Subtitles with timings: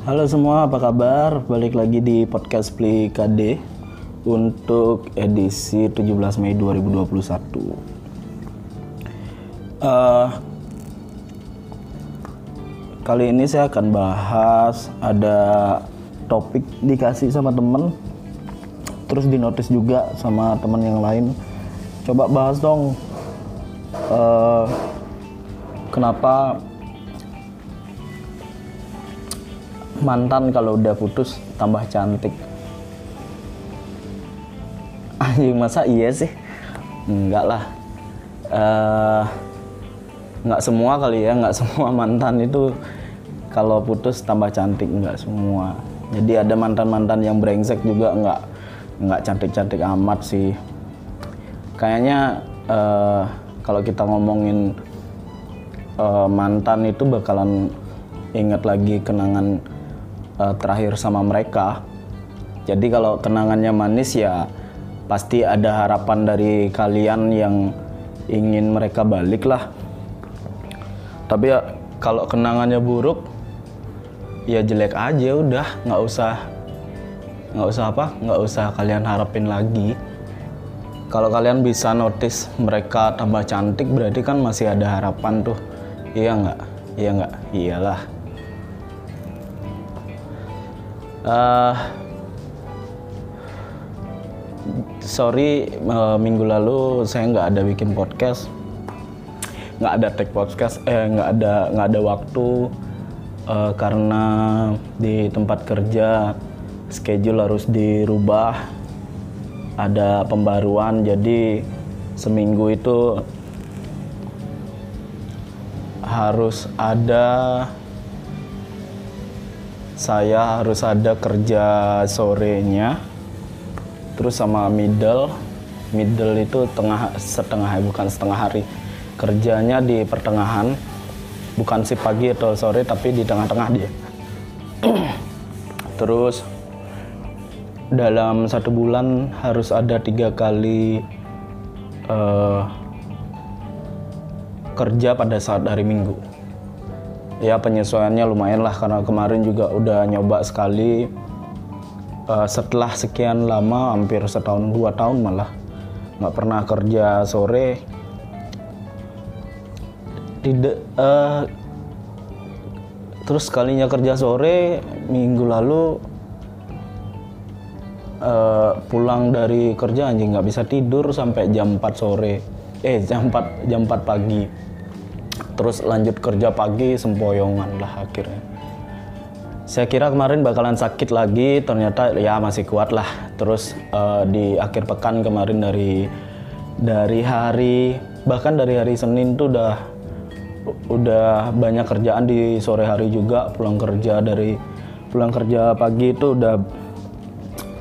[0.00, 1.44] Halo semua, apa kabar?
[1.44, 3.60] Balik lagi di podcast Pli KD
[4.24, 7.76] untuk edisi 17 Mei 2021.
[9.84, 10.28] Eh,
[13.04, 15.38] kali ini saya akan bahas ada
[16.32, 17.92] topik dikasih sama temen,
[19.04, 21.36] terus dinotis juga sama teman yang lain.
[22.08, 22.96] Coba bahas dong,
[23.92, 24.64] eh,
[25.92, 26.56] kenapa
[30.00, 32.32] mantan kalau udah putus tambah cantik.
[35.20, 36.30] Anjing masa iya sih?
[37.04, 37.62] Enggak lah.
[38.50, 39.22] Eh,
[40.40, 42.72] nggak semua kali ya nggak semua mantan itu
[43.52, 45.76] kalau putus tambah cantik nggak semua.
[46.10, 48.40] Jadi ada mantan mantan yang brengsek juga nggak
[49.00, 50.50] nggak cantik cantik amat sih.
[51.76, 53.22] Kayaknya eh,
[53.60, 54.72] kalau kita ngomongin
[56.00, 57.68] eh, mantan itu bakalan
[58.34, 59.58] ingat lagi kenangan
[60.40, 61.84] eh, terakhir sama mereka.
[62.64, 64.48] Jadi kalau kenangannya manis ya
[65.10, 67.54] pasti ada harapan dari kalian yang
[68.30, 69.68] ingin mereka balik lah.
[71.26, 71.62] Tapi ya
[72.00, 73.26] kalau kenangannya buruk
[74.48, 76.34] ya jelek aja udah nggak usah
[77.50, 79.98] nggak usah apa nggak usah kalian harapin lagi.
[81.10, 85.58] Kalau kalian bisa notice mereka tambah cantik berarti kan masih ada harapan tuh.
[86.14, 86.58] Iya nggak?
[86.94, 87.32] Iya nggak?
[87.50, 88.19] Iyalah.
[91.20, 91.76] Eh,
[95.04, 98.48] sorry eh, minggu lalu saya nggak ada bikin podcast.
[99.84, 102.48] Nggak ada tag podcast eh nggak ada nggak ada waktu
[103.52, 104.24] eh, karena
[104.96, 106.32] di tempat kerja
[106.88, 108.56] schedule harus dirubah.
[109.76, 111.60] Ada pembaruan jadi
[112.16, 113.20] seminggu itu
[116.00, 117.64] harus ada
[120.00, 121.64] saya harus ada kerja
[122.08, 122.96] sorenya
[124.16, 125.28] terus sama middle.
[125.92, 128.62] Middle itu tengah setengah hari bukan setengah hari.
[129.20, 130.72] Kerjanya di pertengahan
[131.60, 133.90] bukan si pagi atau sore tapi di tengah-tengah dia.
[136.00, 136.40] Terus
[137.92, 141.04] dalam satu bulan harus ada tiga kali
[142.08, 142.62] eh,
[144.78, 146.29] kerja pada saat hari minggu
[147.40, 151.08] ya penyesuaiannya lumayan lah karena kemarin juga udah nyoba sekali.
[152.30, 155.50] Eh, setelah sekian lama hampir setahun dua tahun malah
[156.20, 157.80] nggak pernah kerja sore.
[160.44, 161.42] Tidak eh,
[163.24, 165.84] terus kalinya kerja sore minggu lalu
[168.20, 172.34] eh, pulang dari kerja anjing nggak bisa tidur sampai jam 4 sore.
[172.84, 174.69] Eh jam 4 jam 4 pagi
[175.60, 178.40] terus lanjut kerja pagi sempoyongan lah akhirnya.
[179.68, 183.04] Saya kira kemarin bakalan sakit lagi, ternyata ya masih kuat lah.
[183.36, 186.08] Terus eh, di akhir pekan kemarin dari
[186.80, 187.92] dari hari
[188.24, 189.72] bahkan dari hari Senin tuh udah
[190.88, 193.52] udah banyak kerjaan di sore hari juga.
[193.52, 194.56] Pulang kerja dari
[195.12, 196.56] pulang kerja pagi itu udah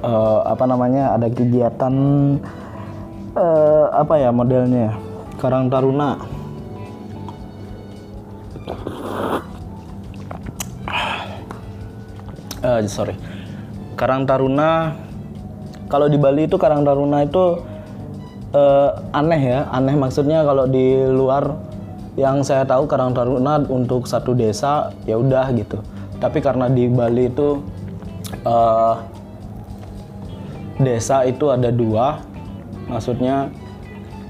[0.04, 1.96] eh, apa namanya ada kegiatan
[3.40, 5.00] eh, apa ya modelnya?
[5.40, 6.29] Karang Taruna
[12.78, 13.18] eh sorry.
[13.98, 14.94] Karang Taruna
[15.90, 17.66] kalau di Bali itu Karang Taruna itu
[18.54, 21.58] eh, aneh ya aneh maksudnya kalau di luar
[22.14, 25.82] yang saya tahu Karang Taruna untuk satu desa ya udah gitu.
[26.22, 27.64] Tapi karena di Bali itu
[28.46, 28.96] eh,
[30.80, 32.24] desa itu ada dua
[32.88, 33.52] maksudnya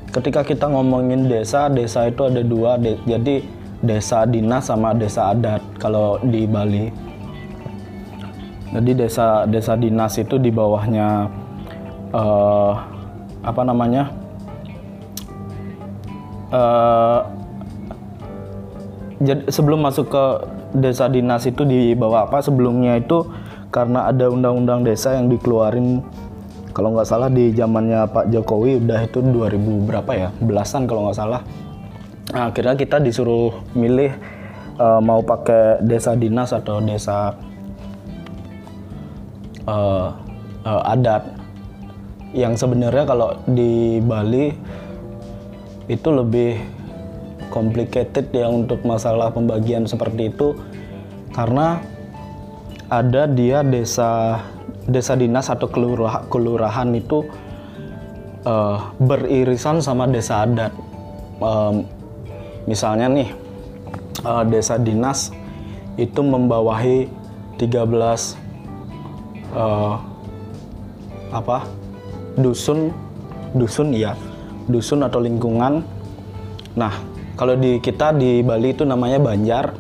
[0.10, 3.46] ketika kita ngomongin desa desa itu ada dua de- jadi
[3.86, 6.90] desa dinas sama desa adat kalau di Bali
[8.70, 11.30] jadi desa desa dinas itu di bawahnya
[12.14, 12.74] eh,
[13.42, 14.14] apa namanya?
[16.50, 17.20] eh
[19.20, 20.26] jadi sebelum masuk ke
[20.80, 22.40] desa dinas itu di bawah apa?
[22.40, 23.28] Sebelumnya itu
[23.74, 26.00] karena ada undang-undang desa yang dikeluarin
[26.72, 30.30] kalau nggak salah di zamannya Pak Jokowi udah itu 2000 berapa ya?
[30.40, 31.42] Belasan kalau nggak salah.
[32.30, 34.14] Nah, akhirnya kita disuruh milih
[34.78, 37.49] eh, mau pakai desa dinas atau desa
[39.70, 40.08] eh,
[40.66, 41.24] eh, adat
[42.34, 44.54] yang sebenarnya kalau di Bali
[45.90, 46.62] itu lebih
[47.50, 50.54] complicated ya untuk masalah pembagian seperti itu
[51.34, 51.82] karena
[52.90, 54.42] ada dia desa
[54.90, 57.26] desa dinas atau kelurahan, kelurahan itu
[58.46, 60.74] eh, beririsan sama desa adat.
[61.40, 61.86] Em,
[62.70, 63.30] misalnya nih
[64.26, 65.34] eh, desa dinas
[65.98, 67.10] itu membawahi
[67.58, 68.49] 13
[69.54, 69.96] eh,
[71.34, 71.66] apa?
[72.40, 72.94] Dusun
[73.54, 74.14] dusun ya
[74.70, 75.82] dusun atau lingkungan.
[76.78, 76.94] Nah
[77.34, 79.74] kalau di kita di Bali itu namanya Banjar.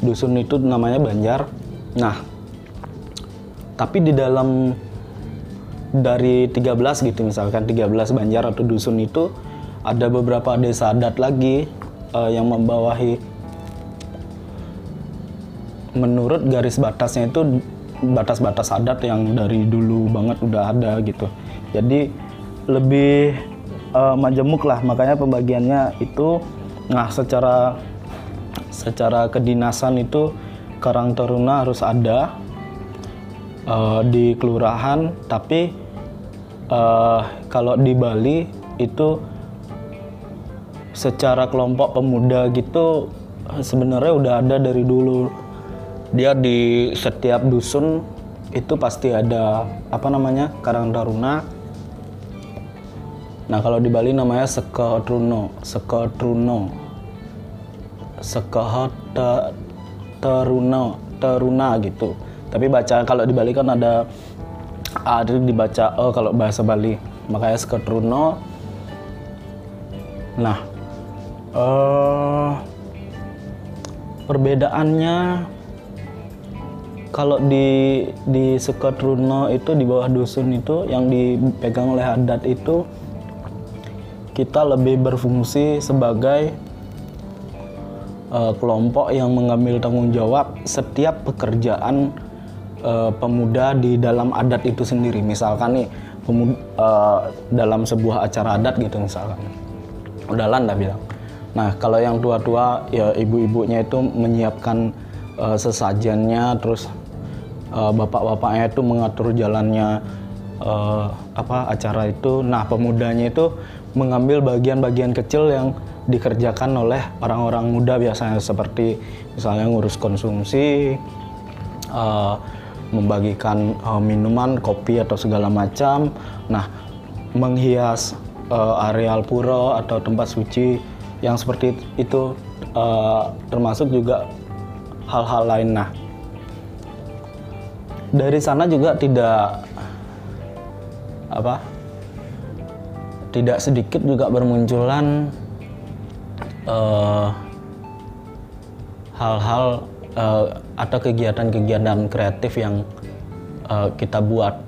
[0.00, 1.46] Dusun itu namanya Banjar.
[2.00, 2.16] Nah
[3.76, 4.72] tapi di dalam
[5.94, 9.30] dari 13 gitu misalkan 13 Banjar atau dusun itu
[9.84, 11.68] ada beberapa desa adat lagi
[12.16, 13.20] eh, yang membawahi.
[15.94, 17.62] Menurut garis batasnya itu
[18.02, 21.30] batas-batas adat yang dari dulu banget udah ada gitu.
[21.70, 22.10] Jadi
[22.66, 23.36] lebih
[23.94, 24.82] eh, majemuk lah.
[24.82, 26.42] Makanya pembagiannya itu
[26.90, 27.78] nah secara
[28.68, 30.34] secara kedinasan itu
[30.82, 32.34] Karang Taruna harus ada
[33.68, 35.14] eh, di kelurahan.
[35.30, 35.60] Tapi
[36.68, 38.38] eh, kalau di Bali
[38.82, 39.22] itu
[40.94, 43.10] secara kelompok pemuda gitu
[43.60, 45.28] sebenarnya udah ada dari dulu
[46.14, 48.06] dia di setiap dusun
[48.54, 51.42] itu pasti ada apa namanya Karang Taruna.
[53.50, 56.70] Nah kalau di Bali namanya Sekotruno Sekotruno
[58.22, 59.50] Sekota
[60.22, 62.14] Teruna Teruna gitu.
[62.48, 64.06] Tapi baca kalau di Bali kan ada
[65.02, 66.94] A dibaca E kalau bahasa Bali.
[67.26, 68.38] Makanya Sekotruno
[70.34, 70.58] nah
[71.58, 72.52] eh
[74.30, 75.46] perbedaannya
[77.14, 82.82] kalau di di Sekotruno itu di bawah dusun itu yang dipegang oleh adat itu
[84.34, 86.50] kita lebih berfungsi sebagai
[88.34, 92.10] uh, kelompok yang mengambil tanggung jawab setiap pekerjaan
[92.82, 95.22] uh, pemuda di dalam adat itu sendiri.
[95.22, 95.86] Misalkan nih
[96.26, 99.38] pemuda, uh, dalam sebuah acara adat gitu misalkan.
[100.26, 101.00] Udalan dah bilang.
[101.54, 104.90] Nah, kalau yang tua-tua ya ibu-ibunya itu menyiapkan
[105.38, 106.90] uh, sesajennya terus
[107.74, 109.98] uh, bapak-bapaknya itu mengatur jalannya
[110.62, 112.40] uh, apa acara itu.
[112.46, 113.50] Nah, pemudanya itu
[113.98, 115.74] mengambil bagian-bagian kecil yang
[116.06, 119.00] dikerjakan oleh orang-orang muda biasanya seperti
[119.34, 120.94] misalnya ngurus konsumsi,
[121.90, 122.38] uh,
[122.94, 126.12] membagikan uh, minuman, kopi atau segala macam.
[126.46, 126.70] Nah,
[127.34, 128.14] menghias
[128.52, 130.78] uh, areal pura atau tempat suci
[131.24, 132.36] yang seperti itu
[132.76, 134.28] uh, termasuk juga
[135.08, 135.68] hal-hal lain.
[135.72, 135.88] Nah,
[138.14, 139.66] dari sana juga tidak
[141.34, 141.58] apa
[143.34, 145.26] tidak sedikit juga bermunculan
[146.70, 147.34] uh,
[149.18, 150.46] hal-hal uh,
[150.78, 152.86] atau kegiatan-kegiatan kreatif yang
[153.66, 154.62] uh, kita buat.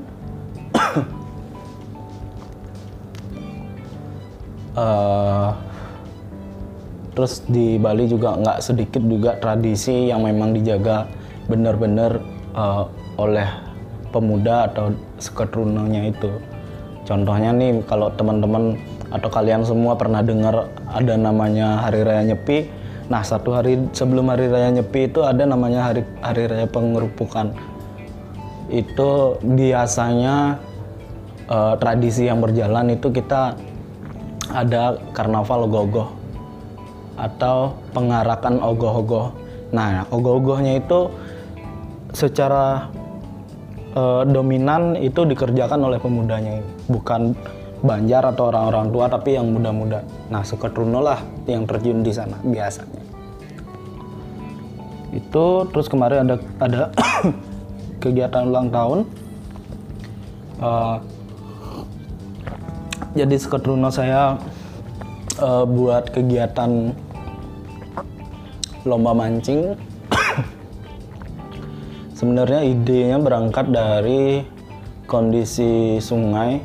[4.74, 5.54] Uh,
[7.14, 11.06] terus di Bali juga nggak sedikit juga tradisi yang memang dijaga
[11.46, 12.18] benar-benar
[12.52, 13.48] uh, oleh
[14.12, 16.30] pemuda atau seketurunonya itu.
[17.06, 18.76] Contohnya nih kalau teman-teman
[19.14, 22.66] atau kalian semua pernah dengar ada namanya Hari Raya Nyepi.
[23.06, 27.54] Nah satu hari sebelum Hari Raya Nyepi itu ada namanya Hari Hari Raya Pengerupukan.
[28.66, 30.58] Itu biasanya
[31.46, 33.54] uh, tradisi yang berjalan itu kita
[34.50, 36.10] ada karnaval ogoh-ogoh
[37.14, 39.30] atau pengarakan ogoh-ogoh.
[39.70, 41.06] Nah ogoh-ogohnya itu
[42.10, 42.90] secara
[43.96, 47.32] uh, dominan itu dikerjakan oleh pemudanya bukan
[47.76, 50.00] Banjar atau orang-orang tua tapi yang muda-muda.
[50.32, 53.04] Nah, Suketruno lah yang terjun di sana biasanya.
[55.12, 56.82] Itu terus kemarin ada ada
[58.02, 58.98] kegiatan ulang tahun.
[60.56, 60.96] Uh,
[63.12, 64.40] jadi Suketruno saya
[65.44, 66.96] uh, buat kegiatan
[68.88, 69.76] lomba mancing
[72.16, 74.40] Sebenarnya idenya berangkat dari
[75.04, 76.64] kondisi sungai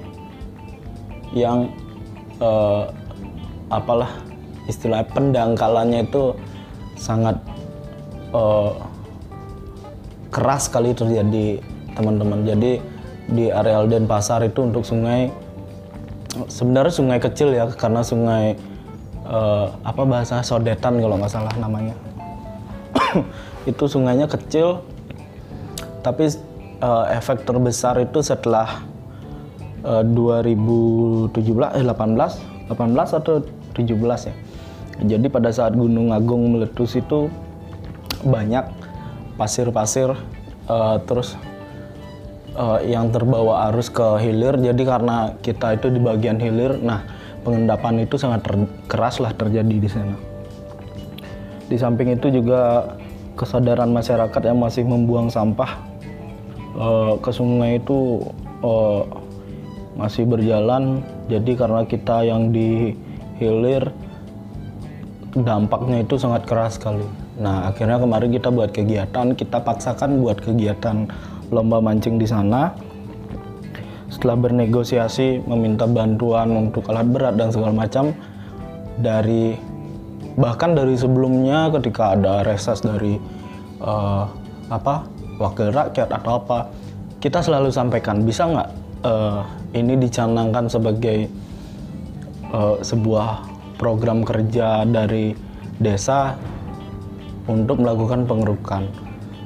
[1.35, 1.67] yang
[2.39, 2.83] eh,
[3.67, 4.15] apalah
[4.71, 6.31] istilah pendangkalannya itu
[6.95, 7.35] sangat
[8.31, 8.71] eh,
[10.31, 11.59] keras sekali terjadi
[11.99, 12.47] teman-teman.
[12.47, 12.79] Jadi
[13.27, 15.27] di areal Denpasar itu untuk sungai
[16.47, 18.55] sebenarnya sungai kecil ya karena sungai
[19.27, 21.91] eh, apa bahasa Sodetan kalau nggak salah namanya.
[23.71, 24.79] itu sungainya kecil
[26.01, 26.29] tapi
[26.81, 28.81] uh, efek terbesar itu setelah
[29.85, 31.37] uh, 2017
[31.77, 33.35] eh 18 18 atau
[33.73, 34.35] 17 ya.
[35.01, 37.31] Jadi pada saat Gunung Agung meletus itu
[38.21, 38.69] banyak
[39.33, 40.13] pasir-pasir
[40.69, 41.33] uh, terus
[42.53, 44.61] uh, yang terbawa arus ke hilir.
[44.61, 47.01] Jadi karena kita itu di bagian hilir nah
[47.41, 48.45] pengendapan itu sangat
[48.85, 50.15] keras lah terjadi di sana.
[51.65, 52.93] Di samping itu juga
[53.33, 55.90] kesadaran masyarakat yang masih membuang sampah
[56.77, 58.23] uh, ke sungai itu
[58.63, 59.03] uh,
[59.95, 61.03] masih berjalan.
[61.27, 62.95] Jadi karena kita yang di
[63.39, 63.91] hilir
[65.31, 67.07] dampaknya itu sangat keras sekali.
[67.39, 71.07] Nah akhirnya kemarin kita buat kegiatan kita paksakan buat kegiatan
[71.49, 72.75] lomba mancing di sana.
[74.11, 78.11] Setelah bernegosiasi meminta bantuan untuk alat berat dan segala macam
[78.99, 79.55] dari
[80.35, 83.15] bahkan dari sebelumnya ketika ada reses dari
[83.79, 84.27] uh,
[84.67, 85.07] apa
[85.41, 86.69] wakil rakyat atau apa.
[87.21, 88.69] Kita selalu sampaikan bisa nggak
[89.05, 89.41] uh,
[89.73, 91.29] ini dicanangkan sebagai
[92.53, 93.45] uh, sebuah
[93.81, 95.33] program kerja dari
[95.81, 96.37] desa
[97.49, 98.85] untuk melakukan pengerukan?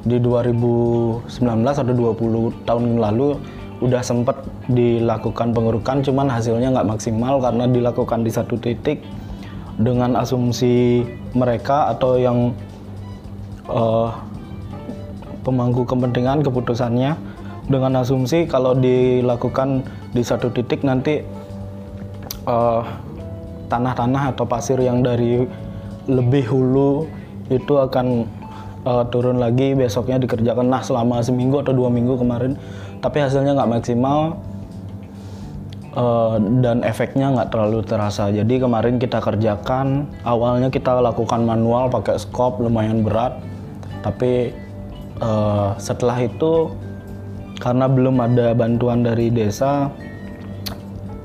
[0.05, 1.25] Di 2019
[1.65, 3.39] atau 20 tahun lalu
[3.83, 4.39] udah sempat
[4.71, 9.03] dilakukan pengurukan cuman hasilnya nggak maksimal karena dilakukan di satu titik
[9.75, 11.03] dengan asumsi
[11.35, 12.55] mereka atau yang
[13.67, 14.15] uh,
[15.45, 17.13] pemangku kepentingan keputusannya
[17.69, 21.21] dengan asumsi kalau dilakukan di satu titik nanti
[22.49, 22.81] eh,
[23.69, 25.45] tanah-tanah atau pasir yang dari
[26.05, 27.09] lebih hulu
[27.49, 28.29] itu akan
[28.85, 32.53] uh, turun lagi besoknya dikerjakan nah selama seminggu atau dua minggu kemarin
[33.01, 34.37] tapi hasilnya nggak maksimal
[35.97, 38.29] uh, dan efeknya nggak terlalu terasa.
[38.29, 43.39] Jadi kemarin kita kerjakan, awalnya kita lakukan manual pakai scope lumayan berat,
[44.03, 44.51] tapi
[45.19, 46.71] uh, setelah itu
[47.59, 49.91] karena belum ada bantuan dari desa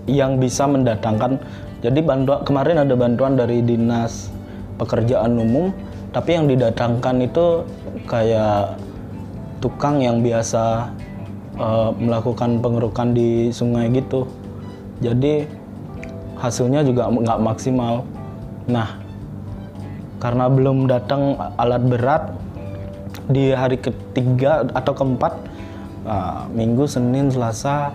[0.07, 1.39] yang bisa mendatangkan.
[1.81, 4.29] Jadi bantuan kemarin ada bantuan dari dinas
[4.77, 5.73] pekerjaan umum,
[6.13, 7.65] tapi yang didatangkan itu
[8.05, 8.77] kayak
[9.61, 10.89] tukang yang biasa
[11.61, 14.25] uh, melakukan pengerukan di sungai gitu
[15.05, 15.49] jadi
[16.41, 18.09] hasilnya juga nggak maksimal
[18.69, 18.97] nah
[20.21, 22.23] karena belum datang alat berat
[23.31, 25.33] di hari ketiga atau keempat
[26.05, 27.95] uh, minggu senin selasa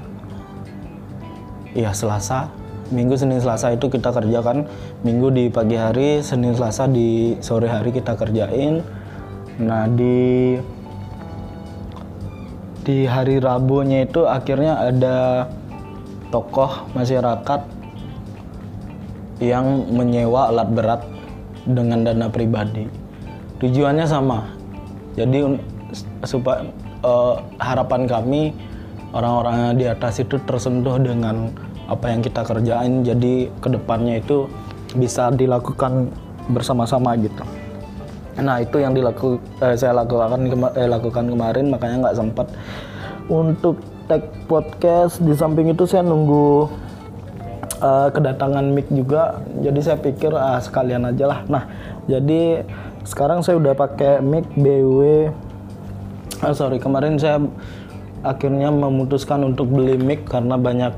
[1.75, 2.47] ya selasa
[2.89, 4.69] minggu senin selasa itu kita kerjakan
[5.03, 8.79] minggu di pagi hari senin selasa di sore hari kita kerjain
[9.59, 10.55] nah di
[12.85, 15.49] di hari Rabunya itu akhirnya ada
[16.29, 17.65] tokoh masyarakat
[19.41, 21.01] yang menyewa alat berat
[21.65, 22.85] dengan dana pribadi.
[23.59, 24.53] Tujuannya sama.
[25.15, 25.39] Jadi
[26.27, 26.67] supaya
[27.03, 28.51] uh, harapan kami
[29.15, 31.55] orang-orang di atas itu tersentuh dengan
[31.87, 33.03] apa yang kita kerjain.
[33.07, 34.51] Jadi ke depannya itu
[34.95, 36.11] bisa dilakukan
[36.51, 37.43] bersama-sama gitu.
[38.35, 42.47] Nah itu yang dilaku, eh, saya lakukan eh, lakukan kemarin makanya nggak sempat
[43.31, 43.79] untuk
[44.11, 45.23] tag podcast.
[45.23, 46.67] Di samping itu saya nunggu
[47.79, 49.39] uh, kedatangan mic juga.
[49.63, 51.39] Jadi saya pikir ah sekalian aja lah.
[51.47, 51.63] Nah
[52.11, 52.67] jadi
[53.05, 55.29] sekarang saya udah pakai mic BW.
[56.41, 57.39] Ah, sorry kemarin saya
[58.25, 60.93] akhirnya memutuskan untuk beli mic karena banyak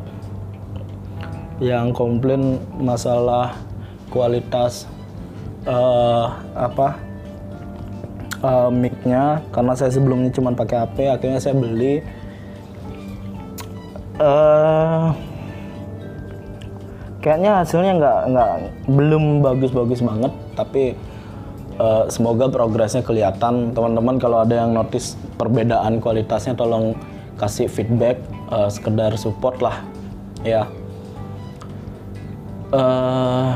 [1.59, 3.59] yang komplain masalah
[4.07, 4.87] kualitas
[5.67, 6.95] uh, apa
[8.41, 12.05] uh, mic-nya karena saya sebelumnya cuma pakai HP akhirnya saya beli
[14.21, 15.11] uh,
[17.19, 18.51] kayaknya hasilnya nggak nggak
[18.87, 20.95] belum bagus-bagus banget tapi
[21.79, 23.74] uh, semoga progresnya kelihatan.
[23.74, 26.98] Teman-teman kalau ada yang notice perbedaan kualitasnya tolong
[27.38, 28.17] kasih feedback
[28.50, 29.81] uh, sekedar support lah
[30.41, 30.65] ya.
[32.74, 33.55] Uh,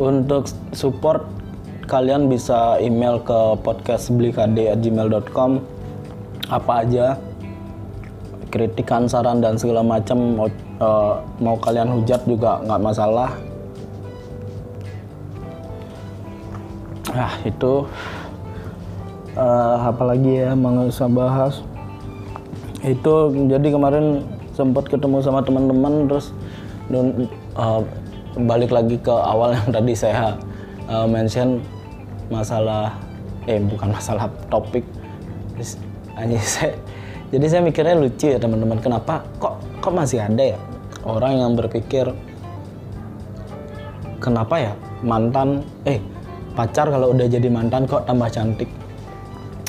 [0.00, 1.28] untuk support
[1.86, 5.60] kalian bisa email ke podcastbelikade@gmail.com
[6.46, 7.18] apa aja
[8.50, 10.48] kritikan saran dan segala macam mau,
[10.80, 13.30] uh, mau kalian hujat juga nggak masalah
[17.16, 17.88] ah itu
[19.36, 21.64] uh, apalagi ya mau usah bahas
[22.84, 23.14] itu
[23.50, 26.30] jadi kemarin sempat ketemu sama teman-teman terus
[27.56, 27.80] uh,
[28.36, 30.36] balik lagi ke awal yang tadi saya
[30.86, 31.58] uh, mention
[32.28, 32.92] masalah
[33.46, 34.82] eh bukan masalah topik.
[36.18, 36.74] Hanya saya
[37.34, 40.58] jadi saya mikirnya lucu ya teman-teman kenapa kok kok masih ada ya
[41.02, 42.06] orang yang berpikir
[44.22, 45.98] kenapa ya mantan eh
[46.56, 48.66] pacar kalau udah jadi mantan kok tambah cantik.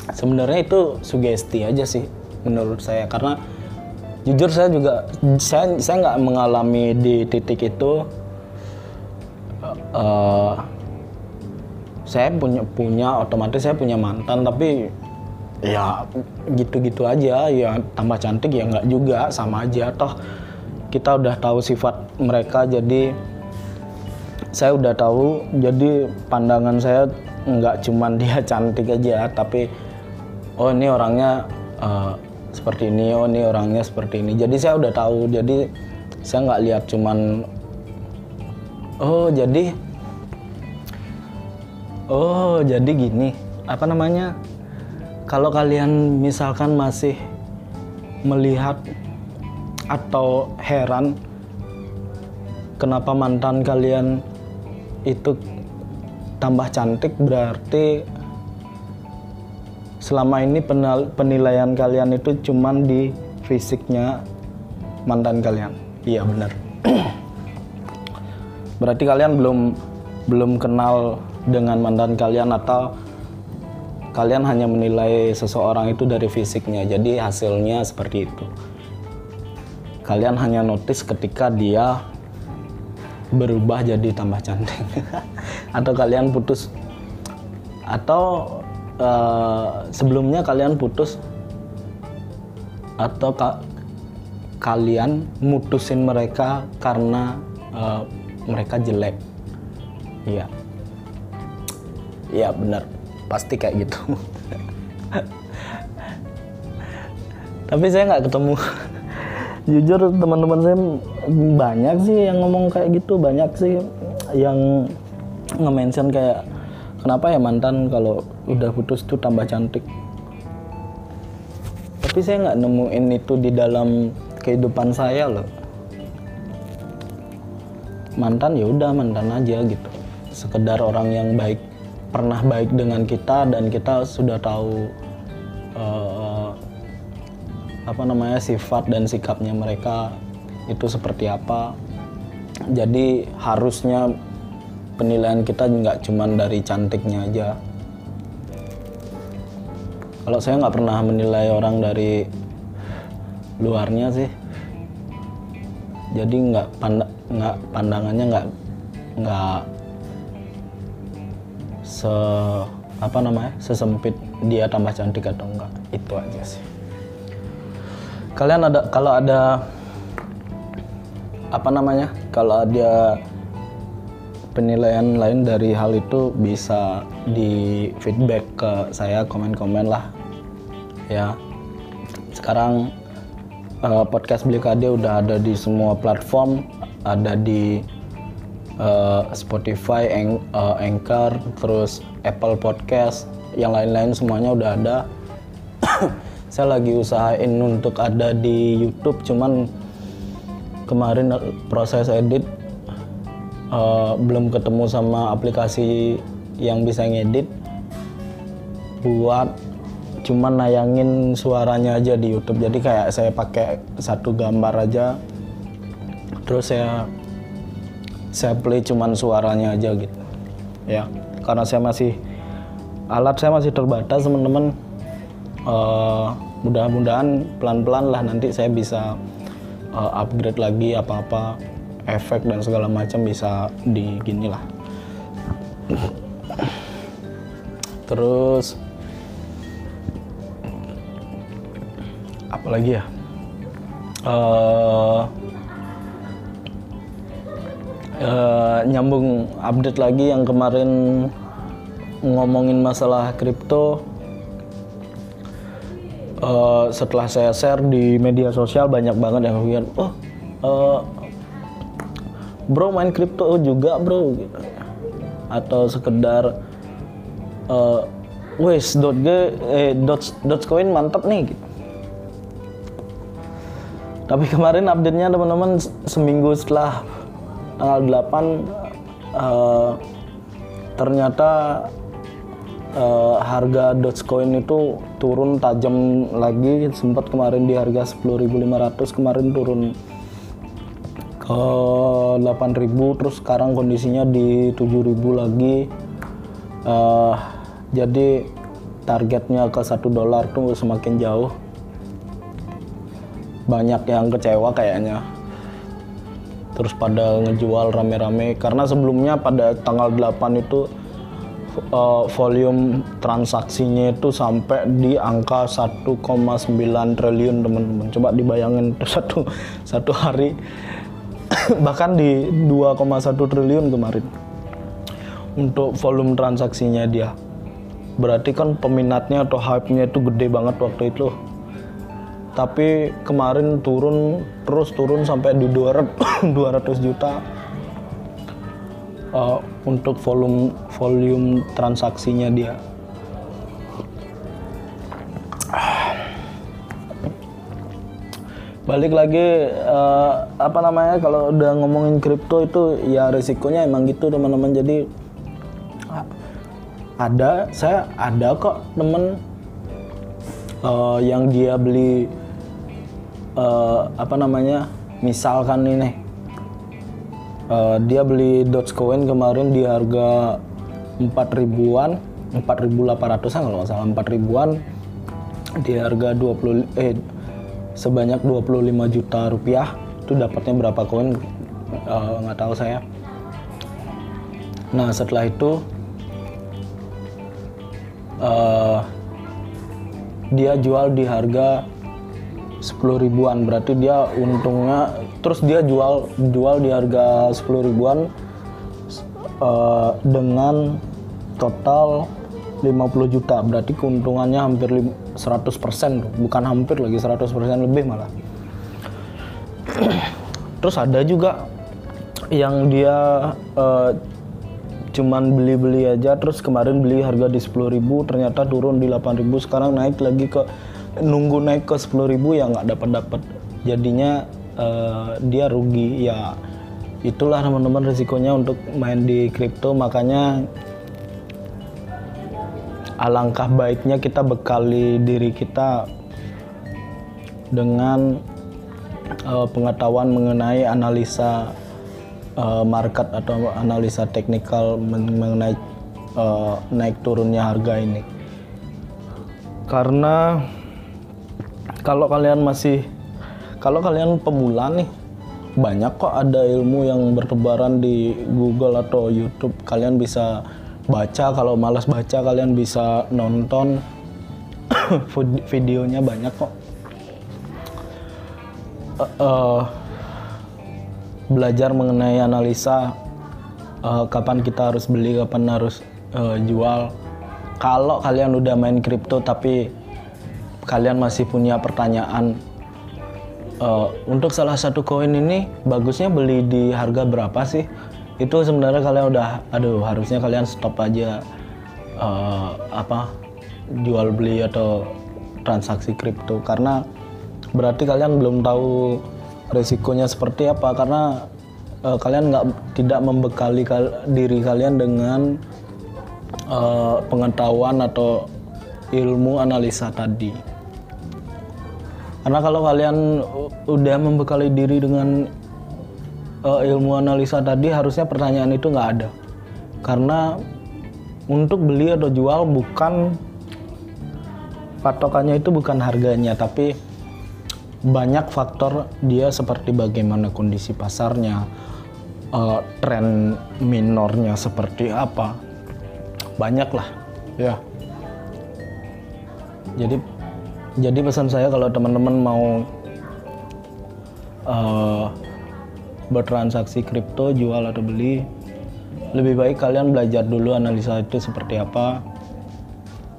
[0.08, 2.08] Sebenarnya itu sugesti aja sih
[2.48, 3.36] menurut saya karena
[4.24, 5.04] jujur saya juga
[5.36, 8.08] saya saya nggak mengalami di titik itu.
[9.92, 10.56] Uh,
[12.08, 14.88] saya punya punya otomatis saya punya mantan tapi
[15.60, 16.08] ya
[16.56, 17.52] gitu-gitu aja.
[17.52, 19.92] Ya tambah cantik ya nggak juga sama aja.
[19.92, 20.16] Toh
[20.88, 23.12] kita udah tahu sifat mereka jadi
[24.58, 27.06] saya udah tahu jadi pandangan saya
[27.46, 29.70] nggak cuman dia cantik aja tapi
[30.58, 31.46] oh ini orangnya
[31.78, 32.18] uh,
[32.50, 34.34] seperti ini oh ini orangnya seperti ini.
[34.34, 35.70] Jadi saya udah tahu jadi
[36.26, 37.46] saya nggak lihat cuman
[38.98, 39.70] oh jadi
[42.10, 43.30] oh jadi gini.
[43.70, 44.34] Apa namanya?
[45.28, 47.14] Kalau kalian misalkan masih
[48.24, 48.80] melihat
[49.86, 51.14] atau heran
[52.80, 54.24] kenapa mantan kalian
[55.08, 55.32] itu
[56.38, 58.04] tambah cantik berarti
[59.98, 60.62] selama ini
[61.16, 63.10] penilaian kalian itu cuman di
[63.42, 64.22] fisiknya
[65.08, 65.72] mantan kalian.
[66.04, 66.52] Iya benar.
[68.80, 69.58] berarti kalian belum
[70.30, 72.94] belum kenal dengan mantan kalian atau
[74.12, 76.84] kalian hanya menilai seseorang itu dari fisiknya.
[76.86, 78.44] Jadi hasilnya seperti itu.
[80.04, 82.00] Kalian hanya notice ketika dia
[83.32, 84.84] berubah jadi tambah cantik.
[85.76, 86.72] Atau kalian putus.
[87.84, 88.60] Atau
[89.00, 91.20] uh, sebelumnya kalian putus.
[92.98, 93.62] Atau ka
[94.58, 97.38] kalian mutusin mereka karena
[97.70, 98.02] uh,
[98.48, 99.14] mereka jelek.
[100.26, 100.50] Iya.
[102.32, 102.82] Iya benar.
[103.28, 104.18] Pasti kayak gitu.
[107.68, 108.52] Tapi saya nggak ketemu
[109.68, 110.76] jujur teman-teman saya
[111.60, 113.76] banyak sih yang ngomong kayak gitu banyak sih
[114.32, 114.88] yang
[115.60, 116.44] nge-mention kayak
[117.04, 119.84] kenapa ya mantan kalau udah putus tuh tambah cantik?
[122.00, 124.08] Tapi saya nggak nemuin itu di dalam
[124.40, 125.46] kehidupan saya loh.
[128.16, 129.90] Mantan ya udah mantan aja gitu.
[130.32, 131.60] Sekedar orang yang baik
[132.08, 134.88] pernah baik dengan kita dan kita sudah tahu
[135.76, 136.27] uh,
[137.88, 140.12] apa namanya sifat dan sikapnya mereka
[140.68, 141.72] itu seperti apa.
[142.68, 144.12] Jadi harusnya
[145.00, 147.48] penilaian kita nggak cuma dari cantiknya aja.
[150.28, 152.28] Kalau saya nggak pernah menilai orang dari
[153.56, 154.28] luarnya sih.
[156.12, 157.00] Jadi nggak pand
[157.32, 158.46] nggak pandangannya nggak
[159.24, 159.60] nggak
[161.84, 162.12] se
[163.00, 164.12] apa namanya sesempit
[164.44, 166.77] dia tambah cantik atau enggak itu aja sih
[168.38, 169.66] kalian ada kalau ada
[171.50, 173.18] apa namanya kalau ada
[174.54, 177.02] penilaian lain dari hal itu bisa
[177.34, 180.10] di feedback ke saya komen-komen lah.
[181.06, 181.34] Ya.
[182.34, 182.94] Sekarang
[183.82, 186.66] uh, podcast Blikade udah ada di semua platform.
[187.06, 187.80] Ada di
[188.82, 194.96] uh, Spotify, Eng, uh, Anchor, terus Apple Podcast, yang lain-lain semuanya udah ada.
[196.58, 199.70] saya lagi usahain untuk ada di YouTube cuman
[200.90, 201.30] kemarin
[201.70, 202.42] proses edit
[203.70, 206.18] uh, belum ketemu sama aplikasi
[206.58, 207.46] yang bisa ngedit
[209.06, 209.54] buat
[210.26, 212.58] cuman nayangin suaranya aja di YouTube.
[212.58, 215.14] Jadi kayak saya pakai satu gambar aja
[216.42, 217.06] terus saya
[218.34, 220.18] saya play cuman suaranya aja gitu.
[220.90, 221.06] Ya
[221.46, 222.18] karena saya masih
[223.06, 224.74] alat saya masih terbatas teman-teman.
[225.62, 229.14] Uh, mudah-mudahan pelan-pelan lah nanti saya bisa
[229.94, 231.58] uh, upgrade lagi apa-apa
[232.08, 234.62] efek dan segala macam bisa di gini lah.
[238.08, 238.74] Terus
[242.48, 243.04] apalagi ya?
[244.24, 245.28] Uh,
[248.18, 250.90] uh, nyambung update lagi yang kemarin
[252.24, 254.02] ngomongin masalah kripto
[256.42, 260.10] uh, setelah saya share di media sosial banyak banget yang bilang oh
[260.62, 260.98] uh,
[262.68, 264.58] bro main kripto juga bro gitu.
[265.48, 266.60] Atau sekedar
[267.72, 268.04] uh,
[268.60, 269.16] wes dot
[269.72, 271.64] eh dot dogecoin mantap nih gitu.
[274.28, 277.00] Tapi kemarin update-nya teman-teman seminggu setelah
[277.80, 279.90] tanggal 8 uh,
[280.98, 281.50] ternyata
[282.98, 286.88] uh, harga Dogecoin itu turun tajam lagi.
[286.94, 289.80] Sempat kemarin di harga 10.500 kemarin turun
[291.38, 291.62] ke
[292.40, 295.76] 8.000 terus sekarang kondisinya di 7.000 lagi.
[296.88, 297.36] Uh,
[297.92, 298.46] jadi
[299.08, 301.50] targetnya ke satu dolar tuh semakin jauh.
[303.68, 305.20] Banyak yang kecewa kayaknya.
[306.76, 308.56] Terus pada ngejual rame-rame.
[308.60, 310.88] Karena sebelumnya pada tanggal 8 itu
[311.90, 316.04] uh, volume transaksinya itu sampai di angka 1,9
[317.18, 318.06] triliun teman-teman.
[318.12, 319.46] Coba dibayangin satu
[319.82, 320.54] satu hari
[321.84, 324.26] bahkan di 2,1 triliun kemarin.
[325.58, 327.34] untuk volume transaksinya dia.
[328.14, 331.34] Berarti kan peminatnya atau hype-nya itu gede banget waktu itu.
[332.54, 337.42] Tapi kemarin turun terus turun sampai di 200 200 juta
[339.32, 342.74] uh, untuk volume volume transaksinya dia.
[348.88, 352.82] Balik lagi uh, apa namanya kalau udah ngomongin kripto itu
[353.12, 354.72] ya risikonya emang gitu teman-teman.
[354.72, 355.04] Jadi
[357.18, 359.36] ada saya ada kok temen
[360.86, 362.30] uh, yang dia beli
[363.58, 364.86] uh, apa namanya
[365.20, 366.14] misalkan ini
[367.68, 370.62] uh, dia beli Dogecoin kemarin di harga
[371.18, 372.18] 4 ribuan
[372.54, 374.06] 4.800an kalau nggak salah.
[374.08, 374.68] 4 ribuan
[375.84, 377.12] di harga 20 eh
[377.92, 379.88] sebanyak 25 juta rupiah.
[380.24, 381.36] Itu dapatnya berapa koin?
[382.44, 383.04] Nggak uh, tahu saya.
[384.96, 385.84] Nah setelah itu
[388.40, 389.04] uh,
[390.48, 391.84] dia jual di harga
[392.80, 393.68] 10 ribuan.
[393.68, 395.12] Berarti dia untungnya
[395.44, 398.32] terus dia jual jual di harga 10 ribuan
[399.60, 400.96] uh, dengan
[401.58, 402.30] total
[402.82, 403.60] 50 juta.
[403.62, 404.90] Berarti keuntungannya hampir
[405.34, 407.50] 100% bukan hampir lagi 100%
[407.84, 408.30] lebih malah.
[410.80, 411.66] Terus ada juga
[412.48, 414.10] yang dia uh,
[415.10, 416.38] cuman beli-beli aja.
[416.38, 420.62] Terus kemarin beli harga di 10.000 ternyata turun di 8.000 sekarang naik lagi ke
[421.18, 423.40] nunggu naik ke 10.000 ya nggak dapat dapat
[423.82, 424.46] jadinya
[424.78, 426.30] uh, dia rugi.
[426.30, 426.54] Ya
[427.26, 429.90] itulah teman-teman risikonya untuk main di kripto.
[429.98, 430.62] Makanya
[433.18, 436.06] alangkah baiknya kita bekali diri kita
[437.74, 438.38] dengan
[439.44, 441.74] uh, pengetahuan mengenai analisa
[442.54, 445.74] uh, market atau analisa teknikal mengenai
[446.38, 448.22] uh, naik turunnya harga ini.
[449.90, 450.62] Karena
[452.06, 453.02] kalau kalian masih
[453.82, 455.08] kalau kalian pemula nih
[455.78, 459.74] banyak kok ada ilmu yang bertebaran di Google atau YouTube.
[459.86, 460.66] Kalian bisa
[461.08, 463.96] baca kalau malas baca kalian bisa nonton
[465.72, 466.72] videonya banyak kok.
[469.18, 469.80] Uh, uh,
[471.48, 473.16] belajar mengenai analisa
[474.04, 476.04] uh, kapan kita harus beli, kapan harus
[476.36, 477.10] uh, jual.
[477.80, 479.88] Kalau kalian udah main kripto tapi
[480.84, 482.58] kalian masih punya pertanyaan
[483.80, 487.86] uh, untuk salah satu koin ini bagusnya beli di harga berapa sih?
[488.38, 491.42] Itu sebenarnya kalian udah, aduh harusnya kalian stop aja
[492.18, 493.30] uh, apa
[494.06, 495.06] jual beli atau
[495.66, 497.02] transaksi kripto karena
[497.74, 499.20] berarti kalian belum tahu
[499.74, 501.22] resikonya seperti apa karena
[502.06, 502.64] uh, kalian nggak
[502.96, 505.40] tidak membekali kal diri kalian dengan
[506.70, 508.46] uh, pengetahuan atau
[509.12, 510.52] ilmu analisa tadi.
[512.44, 513.44] Karena kalau kalian
[513.84, 515.48] udah membekali diri dengan
[516.62, 519.28] uh, ilmu analisa tadi, harusnya pertanyaan itu nggak ada.
[520.02, 520.56] Karena
[521.50, 523.34] untuk beli atau jual bukan
[525.02, 526.94] patokannya itu bukan harganya, tapi
[527.98, 531.66] banyak faktor dia seperti bagaimana kondisi pasarnya,
[532.54, 535.58] uh, tren minornya seperti apa,
[536.58, 537.08] banyak lah,
[537.58, 537.74] ya.
[539.98, 540.14] Jadi
[540.98, 542.62] jadi pesan saya kalau teman-teman mau
[544.66, 545.30] uh,
[546.28, 548.44] bertransaksi kripto, jual atau beli,
[549.36, 552.24] lebih baik kalian belajar dulu analisa itu seperti apa,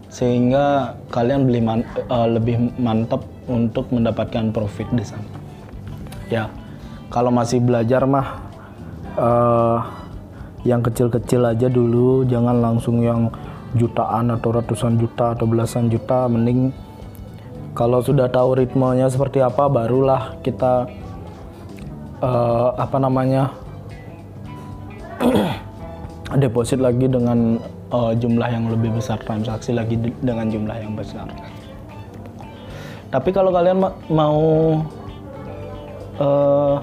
[0.10, 5.26] sehingga kalian beli man, uh, lebih mantap untuk mendapatkan profit di sana.
[6.30, 6.50] Ya,
[7.10, 8.28] kalau masih belajar mah
[9.18, 9.80] uh,
[10.62, 13.34] yang kecil-kecil aja dulu, jangan langsung yang
[13.74, 16.30] jutaan atau ratusan juta atau belasan juta.
[16.30, 16.74] Mending
[17.74, 20.90] kalau sudah tahu ritmenya seperti apa, barulah kita
[22.24, 23.52] uh, apa namanya
[26.44, 27.60] deposit lagi dengan
[27.92, 31.28] uh, jumlah yang lebih besar transaksi lagi dengan jumlah yang besar.
[33.10, 34.46] Tapi kalau kalian ma mau
[36.22, 36.78] uh,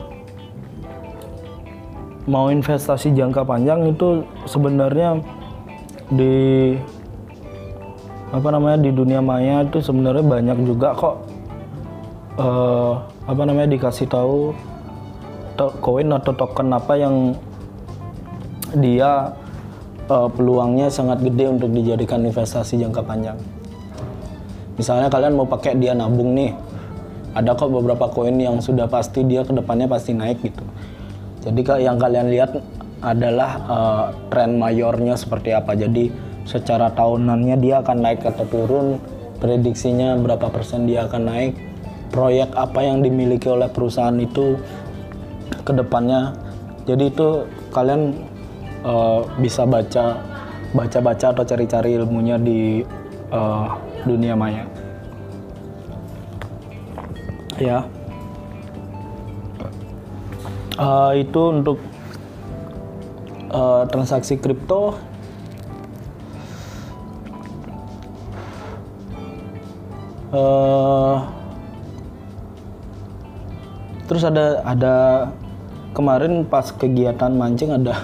[2.26, 5.22] mau investasi jangka panjang itu sebenarnya
[6.10, 6.74] di
[8.34, 11.16] apa namanya di dunia maya itu sebenarnya banyak juga kok
[12.42, 12.98] uh,
[13.30, 14.50] apa namanya dikasih tahu
[15.80, 17.32] koin atau token apa yang
[18.76, 19.32] dia
[20.12, 23.38] uh, peluangnya sangat gede untuk dijadikan investasi jangka panjang.
[24.76, 26.52] Misalnya kalian mau pakai dia nabung nih,
[27.32, 30.64] ada kok beberapa koin yang sudah pasti dia ke depannya pasti naik gitu.
[31.48, 32.60] Jadi yang kalian lihat
[33.00, 35.72] adalah uh, tren mayornya seperti apa.
[35.72, 36.12] Jadi
[36.44, 39.00] secara tahunannya dia akan naik atau turun,
[39.40, 41.54] prediksinya berapa persen dia akan naik,
[42.10, 44.56] proyek apa yang dimiliki oleh perusahaan itu
[45.66, 46.34] ke depannya.
[46.86, 48.14] Jadi itu kalian
[48.86, 50.22] uh, bisa baca
[50.70, 52.86] baca-baca atau cari-cari ilmunya di
[53.34, 53.74] uh,
[54.06, 54.64] dunia maya.
[57.58, 57.88] Ya.
[60.76, 61.80] Uh, itu untuk
[63.48, 64.92] uh, transaksi kripto
[70.36, 71.35] uh,
[74.06, 74.94] terus ada ada
[75.92, 77.94] kemarin pas kegiatan mancing ada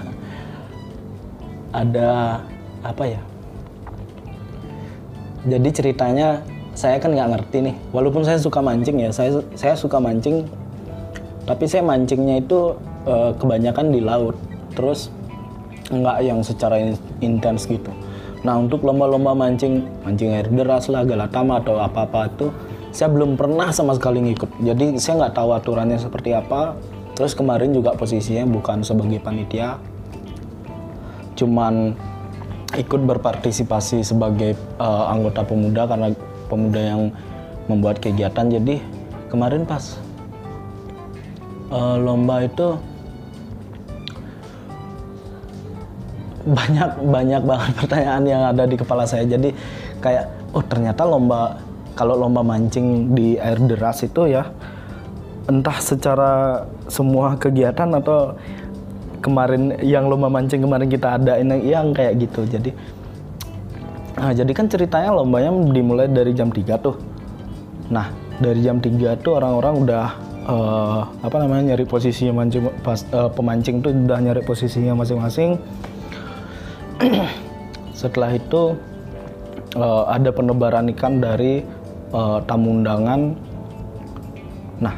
[1.72, 2.10] ada
[2.82, 3.20] apa ya?
[5.42, 7.76] Jadi ceritanya saya kan nggak ngerti nih.
[7.90, 10.46] Walaupun saya suka mancing ya saya saya suka mancing
[11.42, 14.36] tapi saya mancingnya itu uh, kebanyakan di laut.
[14.72, 15.10] Terus
[15.90, 16.78] nggak yang secara
[17.20, 17.90] intens gitu.
[18.42, 22.46] Nah untuk lomba-lomba mancing mancing air deras lah galatama atau apa-apa itu
[22.92, 24.60] saya belum pernah sama sekali ngikut.
[24.60, 26.76] Jadi saya nggak tahu aturannya seperti apa.
[27.16, 29.80] Terus kemarin juga posisinya bukan sebagai panitia.
[31.32, 31.96] Cuman
[32.76, 36.12] ikut berpartisipasi sebagai uh, anggota pemuda karena
[36.52, 37.02] pemuda yang
[37.64, 38.52] membuat kegiatan.
[38.52, 38.84] Jadi
[39.32, 39.96] kemarin pas
[41.72, 42.76] uh, lomba itu
[46.44, 49.24] banyak banyak banget pertanyaan yang ada di kepala saya.
[49.24, 49.56] Jadi
[50.04, 54.48] kayak oh ternyata lomba kalau lomba mancing di air deras itu ya
[55.50, 58.38] entah secara semua kegiatan atau
[59.22, 62.46] kemarin yang lomba mancing kemarin kita ada ini yang kayak gitu.
[62.46, 62.70] Jadi
[64.12, 66.96] nah jadi kan ceritanya lombanya dimulai dari jam 3 tuh.
[67.90, 70.06] Nah dari jam 3 tuh orang-orang udah
[70.46, 75.58] uh, apa namanya nyari posisi mancing pas uh, pemancing tuh udah nyari posisinya masing-masing.
[78.00, 78.74] Setelah itu
[79.78, 81.62] uh, ada penebaran ikan dari
[82.12, 83.34] uh, tamu undangan.
[84.78, 84.94] Nah,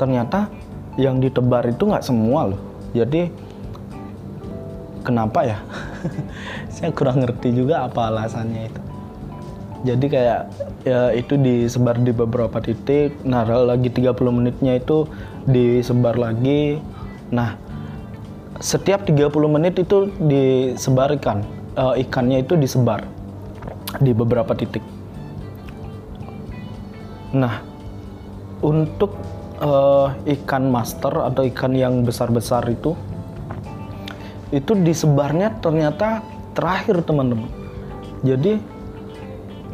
[0.00, 0.48] ternyata
[0.96, 2.60] yang ditebar itu nggak semua loh.
[2.96, 3.28] Jadi
[5.04, 5.58] kenapa ya?
[6.74, 8.80] Saya kurang ngerti juga apa alasannya itu.
[9.86, 10.40] Jadi kayak
[10.82, 13.14] ya itu disebar di beberapa titik.
[13.22, 15.06] Nah, lagi 30 menitnya itu
[15.46, 16.80] disebar lagi.
[17.30, 17.54] Nah,
[18.58, 21.44] setiap 30 menit itu disebarkan
[21.76, 23.04] uh, ikannya itu disebar
[24.00, 24.95] di beberapa titik.
[27.36, 27.60] Nah,
[28.64, 29.12] untuk
[29.60, 32.96] uh, ikan master atau ikan yang besar-besar itu
[34.54, 36.24] itu disebarnya ternyata
[36.56, 37.50] terakhir teman-teman.
[38.24, 38.56] Jadi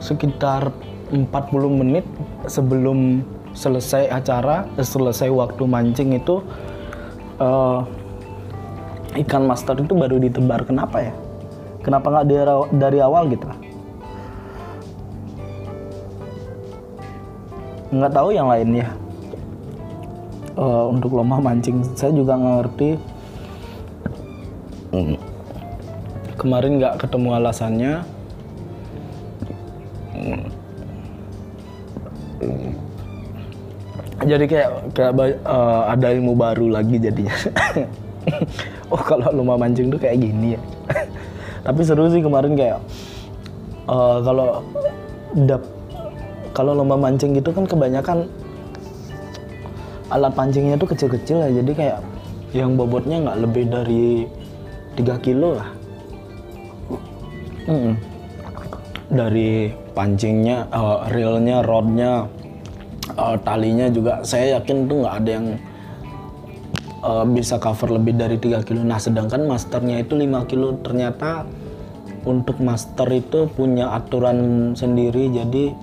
[0.02, 0.74] sekitar
[1.14, 1.22] 40
[1.70, 2.02] menit
[2.50, 3.22] sebelum
[3.54, 6.42] selesai acara, selesai waktu mancing itu
[7.38, 7.86] uh,
[9.22, 10.66] ikan master itu baru ditebar.
[10.66, 11.14] Kenapa ya?
[11.86, 13.61] Kenapa nggak dari, dari awal gitu
[17.92, 18.88] nggak tahu yang lainnya
[20.56, 22.90] uh, untuk lomba mancing saya juga nggak ngerti.
[24.92, 25.16] Hmm.
[26.36, 27.92] kemarin nggak ketemu alasannya.
[30.12, 30.44] Hmm.
[34.22, 35.12] jadi kayak kayak
[35.48, 37.36] uh, ada ilmu baru lagi jadinya.
[38.92, 40.60] Oh kalau lomba mancing tuh kayak gini ya.
[41.66, 42.78] Tapi seru sih kemarin kayak
[43.88, 44.60] uh, kalau
[45.48, 45.64] dap
[46.52, 48.28] kalau lomba mancing gitu kan kebanyakan
[50.12, 51.98] alat pancingnya tuh kecil-kecil ya jadi kayak
[52.52, 54.28] yang bobotnya nggak lebih dari
[55.00, 55.68] 3 kilo lah
[57.68, 57.94] hmm.
[59.08, 62.28] dari pancingnya uh, reelnya rodnya
[63.16, 65.46] uh, talinya juga saya yakin tuh nggak ada yang
[67.02, 68.80] uh, bisa cover lebih dari 3 kilo.
[68.86, 70.78] Nah, sedangkan masternya itu 5 kilo.
[70.80, 71.44] Ternyata
[72.22, 75.28] untuk master itu punya aturan sendiri.
[75.34, 75.74] Jadi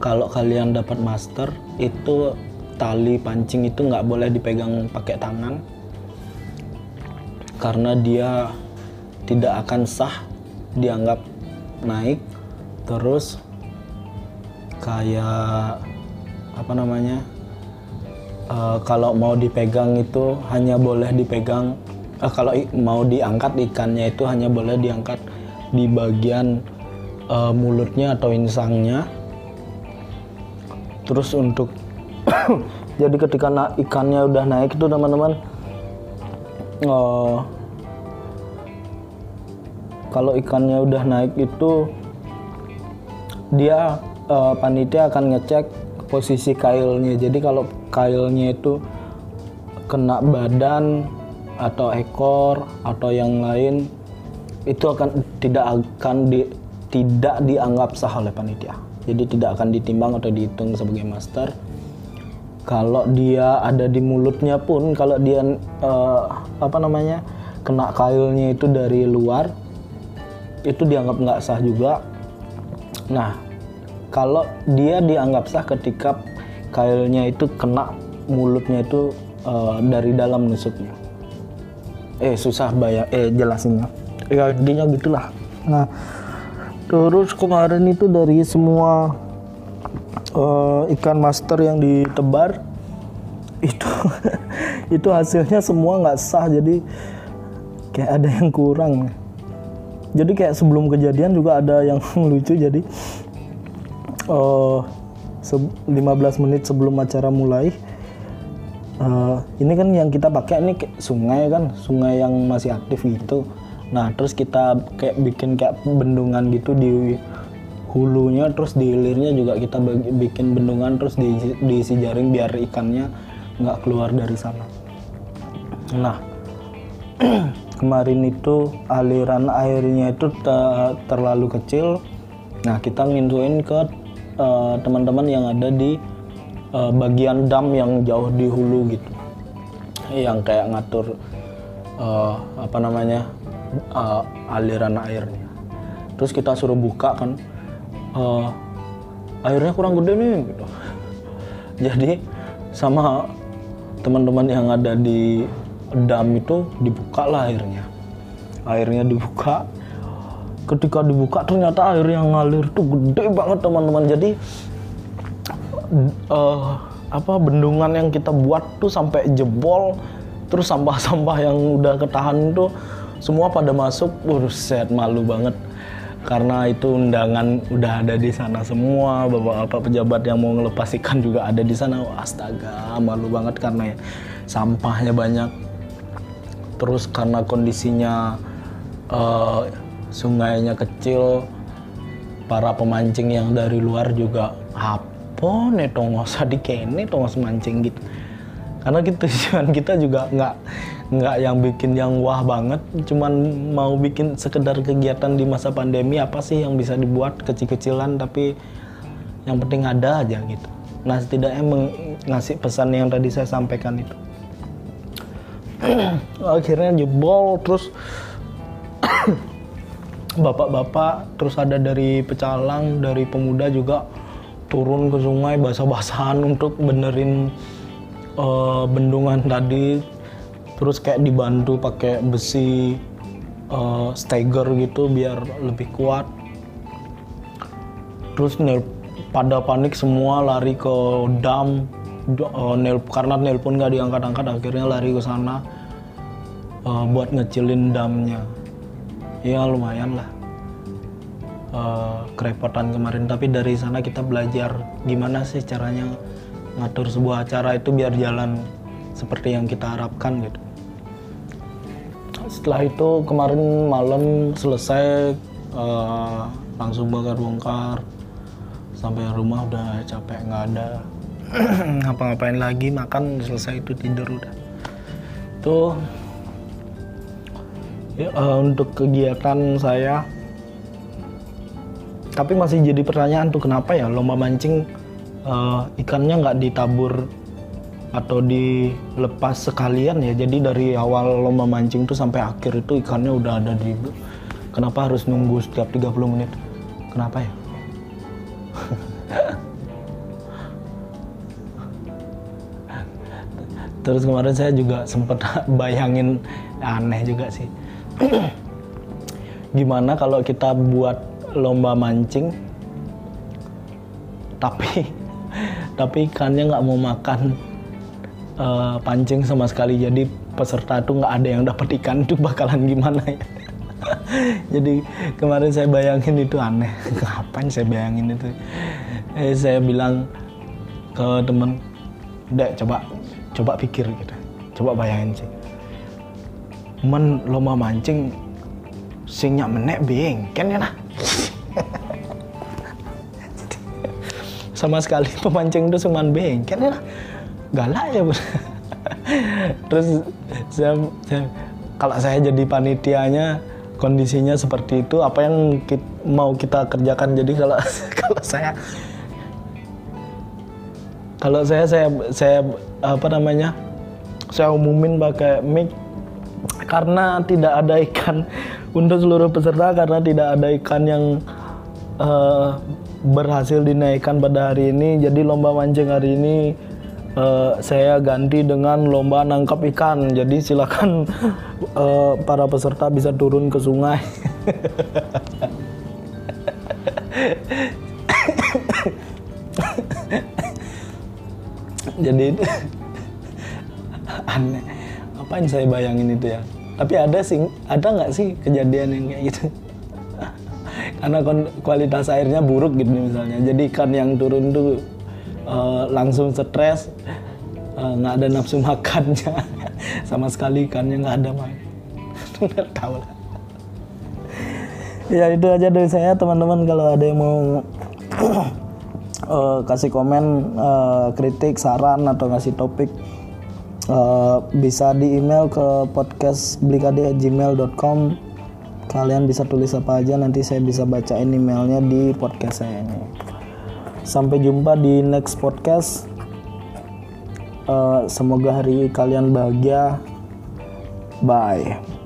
[0.00, 2.32] kalau kalian dapat master itu
[2.80, 5.60] tali pancing itu nggak boleh dipegang pakai tangan.
[7.60, 8.48] Karena dia
[9.28, 10.24] tidak akan sah
[10.72, 11.20] dianggap
[11.84, 12.16] naik.
[12.88, 13.36] Terus
[14.80, 15.84] kayak
[16.56, 17.20] apa namanya
[18.48, 21.76] uh, kalau mau dipegang itu hanya boleh dipegang
[22.24, 25.20] uh, kalau mau diangkat ikannya itu hanya boleh diangkat
[25.76, 26.64] di bagian
[27.28, 29.06] uh, mulutnya atau insangnya
[31.10, 31.66] terus untuk
[33.02, 35.34] jadi ketika na ikannya udah naik itu teman-teman
[36.86, 37.42] uh,
[40.14, 41.90] kalau ikannya udah naik itu
[43.58, 43.98] dia
[44.30, 45.66] uh, panitia akan ngecek
[46.06, 48.78] posisi kailnya jadi kalau kailnya itu
[49.90, 51.10] kena badan
[51.58, 53.90] atau ekor atau yang lain
[54.64, 56.46] itu akan tidak akan di,
[56.92, 58.89] tidak dianggap sah oleh panitia.
[59.10, 61.50] Jadi tidak akan ditimbang atau dihitung sebagai master.
[62.62, 65.42] Kalau dia ada di mulutnya pun, kalau dia
[65.82, 66.22] uh,
[66.62, 67.24] apa namanya
[67.66, 69.50] kena kailnya itu dari luar,
[70.62, 72.04] itu dianggap nggak sah juga.
[73.10, 73.34] Nah,
[74.14, 76.22] kalau dia dianggap sah ketika
[76.70, 77.90] kailnya itu kena
[78.30, 79.10] mulutnya itu
[79.42, 80.94] uh, dari dalam nusuknya.
[82.20, 83.88] Eh susah bayar, eh jelasinnya.
[84.30, 85.26] Ya intinya gitulah.
[85.66, 85.88] Nah,
[86.90, 89.14] terus kemarin itu dari semua
[90.34, 92.66] uh, ikan master yang ditebar
[93.62, 93.86] itu
[94.98, 96.50] itu hasilnya semua nggak sah.
[96.50, 96.82] Jadi
[97.94, 99.14] kayak ada yang kurang.
[100.10, 102.58] Jadi kayak sebelum kejadian juga ada yang lucu.
[102.58, 102.82] Jadi
[104.26, 104.82] uh,
[105.46, 107.72] 15 menit sebelum acara mulai
[109.00, 113.48] uh, ini kan yang kita pakai ini sungai kan sungai yang masih aktif gitu
[113.90, 117.18] nah terus kita kayak bikin kayak bendungan gitu di
[117.90, 119.82] hulunya terus di hilirnya juga kita
[120.14, 123.10] bikin bendungan terus di, diisi jaring biar ikannya
[123.60, 124.64] nggak keluar dari sana.
[125.98, 126.16] Nah
[127.82, 130.58] kemarin itu aliran airnya itu te
[131.10, 131.98] terlalu kecil.
[132.62, 133.80] Nah kita ngintuin ke
[134.38, 135.98] uh, teman-teman yang ada di
[136.70, 139.10] uh, bagian dam yang jauh di hulu gitu.
[140.14, 141.18] Yang kayak ngatur
[141.98, 143.26] uh, apa namanya
[143.94, 145.46] uh, aliran airnya.
[146.18, 147.30] Terus kita suruh buka kan
[148.12, 148.52] uh,
[149.46, 150.64] airnya kurang gede nih gitu.
[151.86, 152.10] Jadi
[152.70, 153.26] sama
[154.00, 155.44] teman-teman yang ada di
[156.06, 157.84] dam itu dibuka lah airnya.
[158.68, 159.66] Airnya dibuka.
[160.68, 164.04] Ketika dibuka ternyata air yang ngalir tuh gede banget teman-teman.
[164.06, 164.30] Jadi
[166.30, 166.78] uh,
[167.10, 169.98] apa bendungan yang kita buat tuh sampai jebol.
[170.50, 172.70] Terus sampah-sampah yang udah ketahan tuh
[173.20, 174.10] semua pada masuk
[174.48, 175.52] set malu banget.
[176.20, 179.24] Karena itu undangan udah ada di sana semua.
[179.28, 182.00] Bapak-bapak pejabat yang mau ngelepas ikan juga ada di sana.
[182.16, 183.96] Astaga malu banget karena ya,
[184.48, 185.48] sampahnya banyak.
[186.80, 188.40] Terus karena kondisinya
[189.12, 189.68] uh,
[190.08, 191.44] sungainya kecil
[192.48, 198.00] para pemancing yang dari luar juga apa nih nggak usah dikene tongos mancing gitu?
[198.80, 200.54] Karena kita tujuan kita juga nggak
[201.10, 203.32] nggak yang bikin yang wah banget cuman
[203.74, 208.54] mau bikin sekedar kegiatan di masa pandemi apa sih yang bisa dibuat kecil-kecilan tapi
[209.42, 210.68] yang penting ada aja gitu.
[211.02, 211.62] Nah setidaknya
[212.30, 214.16] ngasih pesan yang tadi saya sampaikan itu.
[216.44, 217.90] Akhirnya jebol terus
[220.44, 224.06] bapak-bapak terus ada dari pecalang dari pemuda juga
[224.70, 227.50] turun ke sungai basah-basahan untuk benerin
[228.38, 229.98] uh, bendungan tadi
[230.80, 232.96] terus kayak dibantu pakai besi
[233.68, 236.24] uh, stagger gitu biar lebih kuat.
[238.34, 238.80] Terus nel
[239.30, 240.96] pada panik semua lari ke
[241.44, 241.84] dam.
[242.30, 245.60] Uh, nel karena nelpon nggak diangkat-angkat akhirnya lari ke sana
[246.88, 248.40] uh, buat ngecilin damnya.
[249.44, 250.28] Ya lumayan lah.
[251.76, 253.28] Uh, kerepotan kemarin.
[253.28, 256.08] Tapi dari sana kita belajar gimana sih caranya
[256.80, 258.56] ngatur sebuah acara itu biar jalan
[259.12, 260.69] seperti yang kita harapkan gitu
[262.50, 265.38] setelah itu kemarin malam selesai
[265.70, 268.02] uh, langsung bongkar-bongkar
[268.98, 271.00] sampai rumah udah capek nggak ada
[272.06, 274.54] ngapa-ngapain lagi makan selesai itu tidur udah.
[275.58, 275.98] Tuh
[278.14, 280.22] ya, uh, untuk kegiatan saya.
[282.30, 284.86] Tapi masih jadi pertanyaan tuh kenapa ya lomba mancing
[285.42, 287.26] uh, ikannya nggak ditabur
[288.10, 290.34] atau dilepas sekalian ya.
[290.34, 293.94] Jadi dari awal lomba mancing tuh sampai akhir itu ikannya udah ada di
[294.74, 296.50] kenapa harus nunggu setiap 30 menit?
[297.14, 297.50] Kenapa ya?
[304.00, 305.38] Terus kemarin saya juga sempat
[305.80, 306.40] bayangin
[306.82, 307.68] aneh juga sih.
[309.76, 311.14] Gimana kalau kita buat
[311.54, 312.50] lomba mancing
[314.60, 315.06] tapi
[315.98, 317.54] tapi ikannya nggak mau makan
[318.60, 319.96] uh, pancing sama sekali.
[319.96, 323.40] Jadi peserta tuh nggak ada yang dapat ikan itu bakalan gimana ya?
[324.76, 325.00] Jadi
[325.40, 326.92] kemarin saya bayangin itu aneh.
[327.16, 328.48] Ngapain saya bayangin itu?
[329.40, 330.28] Eh, saya bilang
[331.16, 331.80] ke temen
[332.52, 333.00] dek coba
[333.56, 334.34] coba pikir gitu.
[334.76, 335.48] Coba bayangin sih.
[337.00, 338.28] Men lomba mancing
[339.30, 340.90] singnya menek bing kan ya nah
[344.80, 346.98] sama sekali pemancing itu cuma beng kan ya
[347.74, 348.40] galak ya bos.
[349.90, 350.06] Terus
[350.70, 350.92] saya,
[351.26, 351.42] saya
[352.00, 353.60] kalau saya jadi panitianya
[354.00, 357.38] kondisinya seperti itu apa yang ki- mau kita kerjakan?
[357.38, 357.76] Jadi kalau
[358.20, 358.70] kalau saya
[361.40, 362.58] kalau saya saya saya
[363.00, 363.72] apa namanya
[364.50, 365.88] saya umumin pakai mic
[366.90, 368.36] karena tidak ada ikan
[368.98, 371.24] untuk seluruh peserta karena tidak ada ikan yang
[372.18, 372.68] eh,
[373.20, 375.20] berhasil dinaikkan pada hari ini.
[375.20, 376.72] Jadi lomba mancing hari ini
[377.36, 380.32] eh, saya ganti dengan lomba nangkap ikan.
[380.32, 381.26] Jadi silakan
[382.02, 384.18] eh, para peserta bisa turun ke sungai.
[392.20, 392.52] Jadi
[394.54, 394.84] aneh.
[395.40, 396.60] Apain saya bayangin itu ya?
[397.00, 399.62] Tapi ada sih ada nggak sih kejadian yang kayak gitu?
[401.20, 401.38] Karena
[401.80, 403.56] kualitas airnya buruk gitu misalnya.
[403.64, 405.00] Jadi ikan yang turun tuh
[405.66, 407.10] eh, langsung stres
[407.96, 409.54] eh, nggak ada nafsu makannya.
[410.28, 411.70] Sama sekali ikannya nggak ada mah
[412.60, 413.30] nggak tahu lah.
[415.30, 416.82] Ya itu aja dari saya teman-teman.
[416.90, 417.58] Kalau ada yang mau
[419.56, 420.44] eh, kasih komen
[420.74, 423.10] eh, kritik saran atau ngasih topik
[424.10, 428.50] eh, bisa di email ke podcast blikade@gmail.com
[429.10, 433.49] kalian bisa tulis apa aja nanti saya bisa bacain emailnya di podcast saya ini
[434.30, 436.30] sampai jumpa di next podcast.
[437.90, 440.22] Eh, semoga hari kalian bahagia.
[441.42, 442.19] Bye